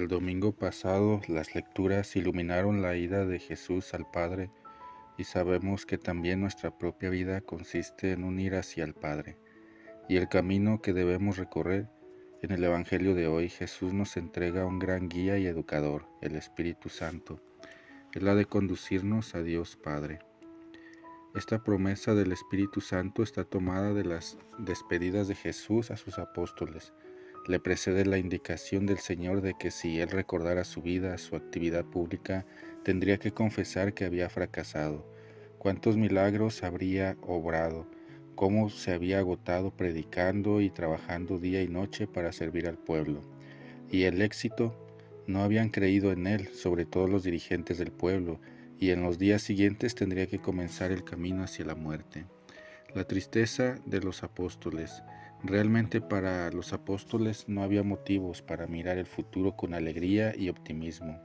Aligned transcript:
El 0.00 0.08
domingo 0.08 0.52
pasado 0.52 1.20
las 1.28 1.54
lecturas 1.54 2.16
iluminaron 2.16 2.80
la 2.80 2.96
ida 2.96 3.26
de 3.26 3.38
Jesús 3.38 3.92
al 3.92 4.10
Padre 4.10 4.50
y 5.18 5.24
sabemos 5.24 5.84
que 5.84 5.98
también 5.98 6.40
nuestra 6.40 6.78
propia 6.78 7.10
vida 7.10 7.42
consiste 7.42 8.12
en 8.12 8.24
unir 8.24 8.54
hacia 8.54 8.84
el 8.84 8.94
Padre. 8.94 9.36
Y 10.08 10.16
el 10.16 10.30
camino 10.30 10.80
que 10.80 10.94
debemos 10.94 11.36
recorrer, 11.36 11.90
en 12.40 12.50
el 12.50 12.64
Evangelio 12.64 13.14
de 13.14 13.26
hoy 13.26 13.50
Jesús 13.50 13.92
nos 13.92 14.16
entrega 14.16 14.64
un 14.64 14.78
gran 14.78 15.10
guía 15.10 15.36
y 15.36 15.46
educador, 15.46 16.06
el 16.22 16.34
Espíritu 16.34 16.88
Santo. 16.88 17.42
Es 18.14 18.22
la 18.22 18.34
de 18.34 18.46
conducirnos 18.46 19.34
a 19.34 19.42
Dios 19.42 19.76
Padre. 19.76 20.20
Esta 21.34 21.62
promesa 21.62 22.14
del 22.14 22.32
Espíritu 22.32 22.80
Santo 22.80 23.22
está 23.22 23.44
tomada 23.44 23.92
de 23.92 24.06
las 24.06 24.38
despedidas 24.56 25.28
de 25.28 25.34
Jesús 25.34 25.90
a 25.90 25.98
sus 25.98 26.18
apóstoles 26.18 26.94
le 27.46 27.60
precede 27.60 28.04
la 28.04 28.18
indicación 28.18 28.86
del 28.86 28.98
Señor 28.98 29.40
de 29.40 29.54
que 29.54 29.70
si 29.70 30.00
él 30.00 30.10
recordara 30.10 30.64
su 30.64 30.82
vida, 30.82 31.18
su 31.18 31.36
actividad 31.36 31.84
pública, 31.84 32.46
tendría 32.84 33.18
que 33.18 33.32
confesar 33.32 33.94
que 33.94 34.04
había 34.04 34.28
fracasado, 34.28 35.06
cuántos 35.58 35.96
milagros 35.96 36.62
habría 36.62 37.16
obrado, 37.22 37.86
cómo 38.34 38.70
se 38.70 38.92
había 38.92 39.18
agotado 39.18 39.70
predicando 39.76 40.60
y 40.60 40.70
trabajando 40.70 41.38
día 41.38 41.62
y 41.62 41.68
noche 41.68 42.06
para 42.06 42.32
servir 42.32 42.68
al 42.68 42.78
pueblo. 42.78 43.22
Y 43.90 44.04
el 44.04 44.22
éxito, 44.22 44.74
no 45.26 45.42
habían 45.42 45.68
creído 45.68 46.12
en 46.12 46.26
él, 46.26 46.48
sobre 46.54 46.84
todo 46.84 47.06
los 47.06 47.22
dirigentes 47.22 47.78
del 47.78 47.92
pueblo, 47.92 48.40
y 48.78 48.90
en 48.90 49.02
los 49.02 49.18
días 49.18 49.42
siguientes 49.42 49.94
tendría 49.94 50.26
que 50.26 50.40
comenzar 50.40 50.90
el 50.90 51.04
camino 51.04 51.42
hacia 51.42 51.66
la 51.66 51.74
muerte. 51.74 52.24
La 52.94 53.04
tristeza 53.04 53.76
de 53.86 54.00
los 54.00 54.24
apóstoles, 54.24 55.02
Realmente 55.42 56.02
para 56.02 56.50
los 56.50 56.74
apóstoles 56.74 57.48
no 57.48 57.62
había 57.62 57.82
motivos 57.82 58.42
para 58.42 58.66
mirar 58.66 58.98
el 58.98 59.06
futuro 59.06 59.56
con 59.56 59.72
alegría 59.72 60.34
y 60.36 60.50
optimismo. 60.50 61.18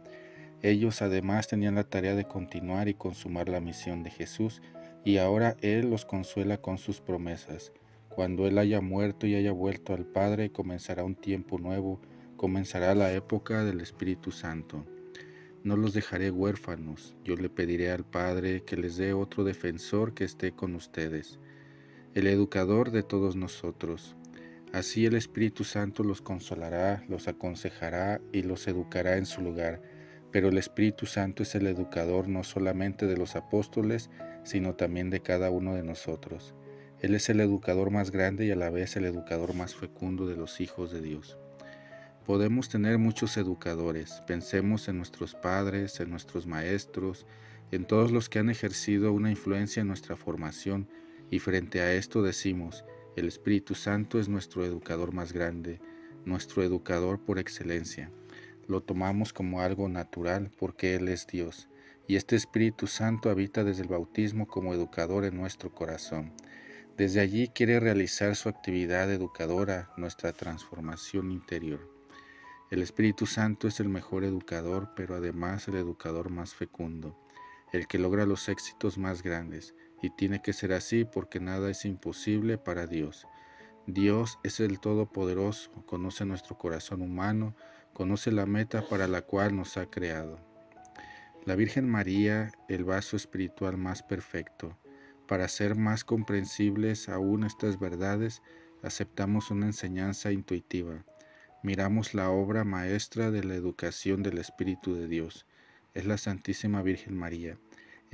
Ellos 0.61 1.01
además 1.01 1.49
tenían 1.49 1.75
la 1.75 1.83
tarea 1.83 2.15
de 2.15 2.25
continuar 2.25 2.87
y 2.87 2.93
consumar 2.93 3.49
la 3.49 3.59
misión 3.59 4.03
de 4.03 4.11
Jesús 4.11 4.61
y 5.03 5.17
ahora 5.17 5.57
Él 5.61 5.89
los 5.89 6.05
consuela 6.05 6.57
con 6.61 6.77
sus 6.77 7.01
promesas. 7.01 7.73
Cuando 8.07 8.47
Él 8.47 8.57
haya 8.57 8.79
muerto 8.79 9.27
y 9.27 9.35
haya 9.35 9.51
vuelto 9.51 9.93
al 9.93 10.05
Padre, 10.05 10.49
comenzará 10.49 11.03
un 11.03 11.15
tiempo 11.15 11.59
nuevo, 11.59 11.99
comenzará 12.37 12.95
la 12.95 13.11
época 13.11 13.65
del 13.65 13.81
Espíritu 13.81 14.31
Santo. 14.31 14.85
No 15.65 15.75
los 15.75 15.93
dejaré 15.93 16.31
huérfanos, 16.31 17.17
yo 17.25 17.35
le 17.35 17.49
pediré 17.49 17.91
al 17.91 18.05
Padre 18.05 18.63
que 18.63 18.77
les 18.77 18.95
dé 18.95 19.11
otro 19.11 19.43
defensor 19.43 20.13
que 20.13 20.23
esté 20.23 20.53
con 20.53 20.73
ustedes 20.73 21.37
el 22.15 22.27
educador 22.27 22.91
de 22.91 23.03
todos 23.03 23.35
nosotros. 23.35 24.15
Así 24.71 25.05
el 25.05 25.15
Espíritu 25.15 25.65
Santo 25.65 26.01
los 26.01 26.21
consolará, 26.21 27.03
los 27.09 27.27
aconsejará 27.27 28.21
y 28.31 28.41
los 28.43 28.69
educará 28.69 29.17
en 29.17 29.25
su 29.25 29.41
lugar. 29.41 29.81
Pero 30.31 30.47
el 30.47 30.57
Espíritu 30.57 31.07
Santo 31.07 31.43
es 31.43 31.55
el 31.55 31.67
educador 31.67 32.29
no 32.29 32.45
solamente 32.45 33.05
de 33.05 33.17
los 33.17 33.35
apóstoles, 33.35 34.09
sino 34.45 34.75
también 34.75 35.09
de 35.09 35.19
cada 35.19 35.51
uno 35.51 35.75
de 35.75 35.83
nosotros. 35.83 36.55
Él 37.01 37.15
es 37.15 37.27
el 37.27 37.41
educador 37.41 37.91
más 37.91 38.11
grande 38.11 38.45
y 38.45 38.51
a 38.51 38.55
la 38.55 38.69
vez 38.69 38.95
el 38.95 39.03
educador 39.03 39.53
más 39.53 39.75
fecundo 39.75 40.25
de 40.25 40.37
los 40.37 40.61
hijos 40.61 40.93
de 40.93 41.01
Dios. 41.01 41.37
Podemos 42.25 42.69
tener 42.69 42.97
muchos 42.97 43.35
educadores, 43.35 44.23
pensemos 44.25 44.87
en 44.87 44.95
nuestros 44.95 45.35
padres, 45.35 45.99
en 45.99 46.11
nuestros 46.11 46.47
maestros, 46.47 47.25
en 47.71 47.83
todos 47.83 48.13
los 48.13 48.29
que 48.29 48.39
han 48.39 48.49
ejercido 48.49 49.11
una 49.11 49.31
influencia 49.31 49.81
en 49.81 49.87
nuestra 49.89 50.15
formación, 50.15 50.87
y 51.29 51.39
frente 51.39 51.81
a 51.81 51.93
esto 51.93 52.21
decimos, 52.21 52.85
el 53.15 53.27
Espíritu 53.27 53.75
Santo 53.75 54.19
es 54.19 54.27
nuestro 54.27 54.65
educador 54.65 55.13
más 55.13 55.31
grande, 55.33 55.79
nuestro 56.25 56.63
educador 56.63 57.19
por 57.19 57.39
excelencia. 57.39 58.11
Lo 58.67 58.81
tomamos 58.81 59.31
como 59.31 59.61
algo 59.61 59.87
natural 59.87 60.51
porque 60.57 60.95
Él 60.95 61.07
es 61.07 61.27
Dios, 61.27 61.69
y 62.07 62.15
este 62.15 62.35
Espíritu 62.35 62.87
Santo 62.87 63.29
habita 63.29 63.63
desde 63.63 63.83
el 63.83 63.89
bautismo 63.89 64.47
como 64.47 64.73
educador 64.73 65.25
en 65.25 65.37
nuestro 65.37 65.73
corazón. 65.73 66.33
Desde 66.97 67.19
allí 67.19 67.49
quiere 67.49 67.79
realizar 67.79 68.35
su 68.35 68.47
actividad 68.47 69.11
educadora, 69.11 69.91
nuestra 69.97 70.33
transformación 70.33 71.31
interior. 71.31 71.91
El 72.71 72.81
Espíritu 72.81 73.25
Santo 73.25 73.67
es 73.67 73.79
el 73.79 73.89
mejor 73.89 74.23
educador, 74.23 74.89
pero 74.95 75.15
además 75.15 75.67
el 75.67 75.75
educador 75.75 76.29
más 76.29 76.55
fecundo, 76.55 77.17
el 77.71 77.87
que 77.87 77.99
logra 77.99 78.25
los 78.25 78.49
éxitos 78.49 78.97
más 78.97 79.23
grandes, 79.23 79.75
y 80.05 80.11
tiene 80.11 80.41
que 80.41 80.53
ser 80.53 80.71
así 80.71 81.03
porque 81.03 81.39
nada 81.39 81.69
es 81.71 81.83
imposible 81.83 82.57
para 82.59 82.85
Dios. 82.85 83.27
Dios 83.87 84.37
es 84.43 84.59
el 84.59 84.79
Todopoderoso, 84.79 85.71
conoce 85.87 86.25
nuestro 86.25 86.57
corazón 86.57 87.01
humano, 87.01 87.55
conoce 87.93 88.31
la 88.31 88.45
meta 88.45 88.87
para 88.87 89.07
la 89.07 89.23
cual 89.23 89.55
nos 89.55 89.77
ha 89.77 89.87
creado. 89.87 90.39
La 91.45 91.55
Virgen 91.55 91.89
María, 91.89 92.51
el 92.69 92.83
vaso 92.83 93.15
espiritual 93.15 93.77
más 93.77 94.03
perfecto. 94.03 94.77
Para 95.27 95.47
ser 95.47 95.75
más 95.75 96.03
comprensibles 96.03 97.09
aún 97.09 97.43
estas 97.43 97.79
verdades, 97.79 98.43
aceptamos 98.83 99.49
una 99.49 99.65
enseñanza 99.65 100.31
intuitiva. 100.31 101.03
Miramos 101.63 102.13
la 102.13 102.29
obra 102.29 102.63
maestra 102.63 103.31
de 103.31 103.43
la 103.43 103.55
educación 103.55 104.21
del 104.21 104.37
Espíritu 104.37 104.93
de 104.93 105.07
Dios. 105.07 105.47
Es 105.95 106.05
la 106.05 106.19
Santísima 106.19 106.83
Virgen 106.83 107.17
María. 107.17 107.57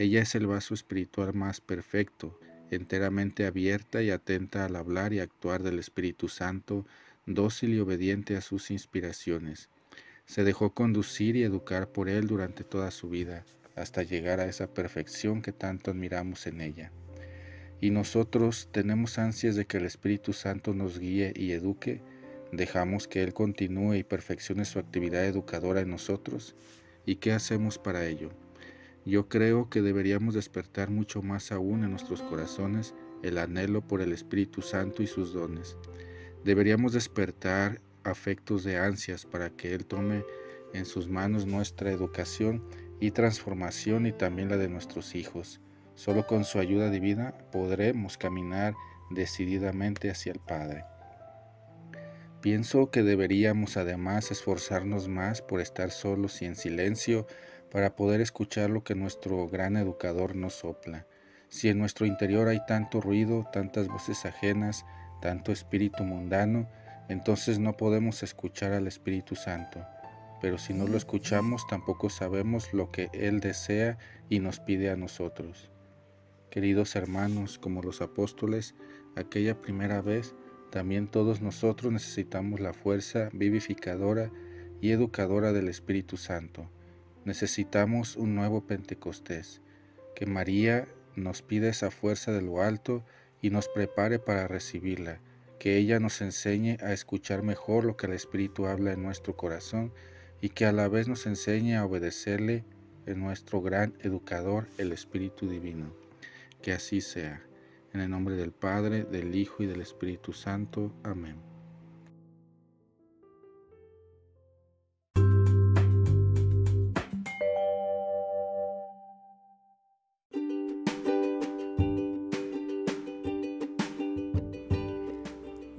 Ella 0.02 0.24
es 0.24 0.34
el 0.34 0.48
vaso 0.48 0.74
espiritual 0.74 1.36
más 1.36 1.62
perfecto, 1.62 2.40
enteramente 2.72 3.46
abierta 3.46 4.02
y 4.02 4.10
atenta 4.10 4.66
al 4.66 4.76
hablar 4.76 5.14
y 5.14 5.20
actuar 5.20 5.62
del 5.62 5.78
Espíritu 5.78 6.28
Santo, 6.28 6.88
dócil 7.28 7.76
y 7.76 7.80
obediente 7.80 8.36
a 8.36 8.42
sus 8.42 8.72
inspiraciones. 8.72 9.70
Se 10.26 10.44
dejó 10.44 10.74
conducir 10.74 11.36
y 11.36 11.44
educar 11.44 11.88
por 11.92 12.10
Él 12.10 12.26
durante 12.26 12.64
toda 12.64 12.90
su 12.90 13.10
vida, 13.10 13.46
hasta 13.76 14.02
llegar 14.02 14.40
a 14.40 14.48
esa 14.48 14.74
perfección 14.74 15.44
que 15.44 15.52
tanto 15.52 15.92
admiramos 15.92 16.48
en 16.48 16.62
ella. 16.62 16.92
Y 17.80 17.92
nosotros 17.92 18.70
tenemos 18.72 19.20
ansias 19.20 19.56
de 19.56 19.66
que 19.66 19.78
el 19.78 19.86
Espíritu 19.86 20.34
Santo 20.34 20.74
nos 20.74 20.98
guíe 20.98 21.32
y 21.36 21.52
eduque, 21.52 22.02
dejamos 22.52 23.08
que 23.08 23.22
Él 23.22 23.36
continúe 23.36 23.94
y 23.94 24.04
perfeccione 24.04 24.66
su 24.66 24.80
actividad 24.80 25.28
educadora 25.28 25.82
en 25.82 25.92
nosotros, 25.92 26.56
¿y 27.06 27.18
qué 27.18 27.34
hacemos 27.34 27.78
para 27.78 28.08
ello? 28.08 28.32
Yo 29.06 29.28
creo 29.28 29.70
que 29.70 29.82
deberíamos 29.82 30.36
despertar 30.36 30.92
mucho 30.92 31.24
más 31.24 31.52
aún 31.52 31.84
en 31.84 31.90
nuestros 31.90 32.22
corazones 32.22 32.94
el 33.24 33.38
anhelo 33.38 33.82
por 33.82 34.02
el 34.02 34.12
Espíritu 34.12 34.62
Santo 34.62 35.02
y 35.02 35.08
sus 35.08 35.34
dones. 35.34 35.76
Deberíamos 36.44 36.94
despertar 36.94 37.82
afectos 38.04 38.64
de 38.64 38.78
ansias 38.78 39.26
para 39.26 39.50
que 39.50 39.74
Él 39.74 39.86
tome 39.86 40.24
en 40.74 40.86
sus 40.86 41.08
manos 41.08 41.46
nuestra 41.46 41.92
educación 41.92 42.64
y 43.00 43.12
transformación 43.12 44.06
y 44.06 44.12
también 44.12 44.50
la 44.50 44.58
de 44.58 44.70
nuestros 44.70 45.16
hijos. 45.16 45.62
Solo 45.96 46.26
con 46.26 46.44
su 46.44 46.60
ayuda 46.60 46.90
divina 46.90 47.34
podremos 47.52 48.18
caminar 48.18 48.76
decididamente 49.10 50.10
hacia 50.10 50.32
el 50.32 50.40
Padre. 50.40 50.86
Pienso 52.42 52.90
que 52.90 53.04
deberíamos 53.04 53.78
además 53.78 54.32
esforzarnos 54.32 55.08
más 55.08 55.42
por 55.42 55.62
estar 55.62 55.92
solos 55.92 56.42
y 56.42 56.46
en 56.46 56.56
silencio 56.56 57.28
para 57.72 57.96
poder 57.96 58.22
escuchar 58.22 58.70
lo 58.70 58.84
que 58.84 58.96
nuestro 58.96 59.48
gran 59.48 59.78
educador 59.78 60.36
nos 60.36 60.56
sopla. 60.56 61.08
Si 61.48 61.70
en 61.70 61.80
nuestro 61.80 62.06
interior 62.06 62.48
hay 62.48 62.60
tanto 62.66 63.02
ruido, 63.02 63.48
tantas 63.52 63.88
voces 63.88 64.26
ajenas, 64.26 64.86
tanto 65.22 65.52
espíritu 65.52 66.04
mundano, 66.04 66.70
entonces 67.08 67.60
no 67.60 67.76
podemos 67.76 68.24
escuchar 68.24 68.74
al 68.74 68.88
Espíritu 68.88 69.36
Santo. 69.36 69.86
Pero 70.42 70.58
si 70.58 70.74
no 70.74 70.88
lo 70.88 70.98
escuchamos, 70.98 71.68
tampoco 71.68 72.10
sabemos 72.10 72.74
lo 72.74 72.92
que 72.92 73.10
Él 73.14 73.40
desea 73.40 73.98
y 74.30 74.40
nos 74.40 74.60
pide 74.60 74.90
a 74.90 74.96
nosotros. 74.96 75.70
Queridos 76.50 76.96
hermanos, 76.96 77.58
como 77.60 77.82
los 77.82 78.02
apóstoles, 78.02 78.76
aquella 79.16 79.62
primera 79.62 80.02
vez, 80.02 80.36
también 80.72 81.08
todos 81.08 81.42
nosotros 81.42 81.92
necesitamos 81.92 82.60
la 82.60 82.74
fuerza 82.74 83.30
vivificadora 83.34 84.32
y 84.82 84.92
educadora 84.92 85.54
del 85.54 85.68
Espíritu 85.68 86.18
Santo. 86.18 86.70
Necesitamos 87.26 88.16
un 88.16 88.34
nuevo 88.34 88.66
Pentecostés, 88.66 89.62
que 90.16 90.26
María 90.26 90.88
nos 91.16 91.42
pide 91.42 91.70
esa 91.70 91.92
fuerza 91.92 92.32
de 92.32 92.42
lo 92.42 92.62
alto 92.62 93.04
y 93.42 93.50
nos 93.50 93.68
prepare 93.68 94.20
para 94.20 94.48
recibirla, 94.48 95.20
que 95.60 95.78
ella 95.78 96.00
nos 96.00 96.22
enseñe 96.22 96.78
a 96.82 96.94
escuchar 96.94 97.44
mejor 97.44 97.86
lo 97.86 97.96
que 97.96 98.08
el 98.08 98.14
Espíritu 98.14 98.66
habla 98.66 98.94
en 98.94 99.04
nuestro 99.04 99.38
corazón 99.38 99.94
y 100.42 100.50
que 100.50 100.66
a 100.66 100.72
la 100.72 100.88
vez 100.88 101.08
nos 101.08 101.28
enseñe 101.28 101.76
a 101.76 101.86
obedecerle 101.86 102.66
en 103.06 103.20
nuestro 103.20 103.62
gran 103.62 103.94
educador, 104.00 104.68
el 104.78 104.92
Espíritu 104.92 105.48
Divino. 105.48 105.94
Que 106.62 106.74
así 106.74 107.02
sea. 107.02 107.44
En 107.94 108.02
el 108.02 108.10
nombre 108.10 108.36
del 108.36 108.52
Padre, 108.52 109.04
del 109.04 109.36
Hijo 109.36 109.64
y 109.64 109.68
del 109.68 109.82
Espíritu 109.82 110.34
Santo. 110.34 110.94
Amén. 111.04 111.51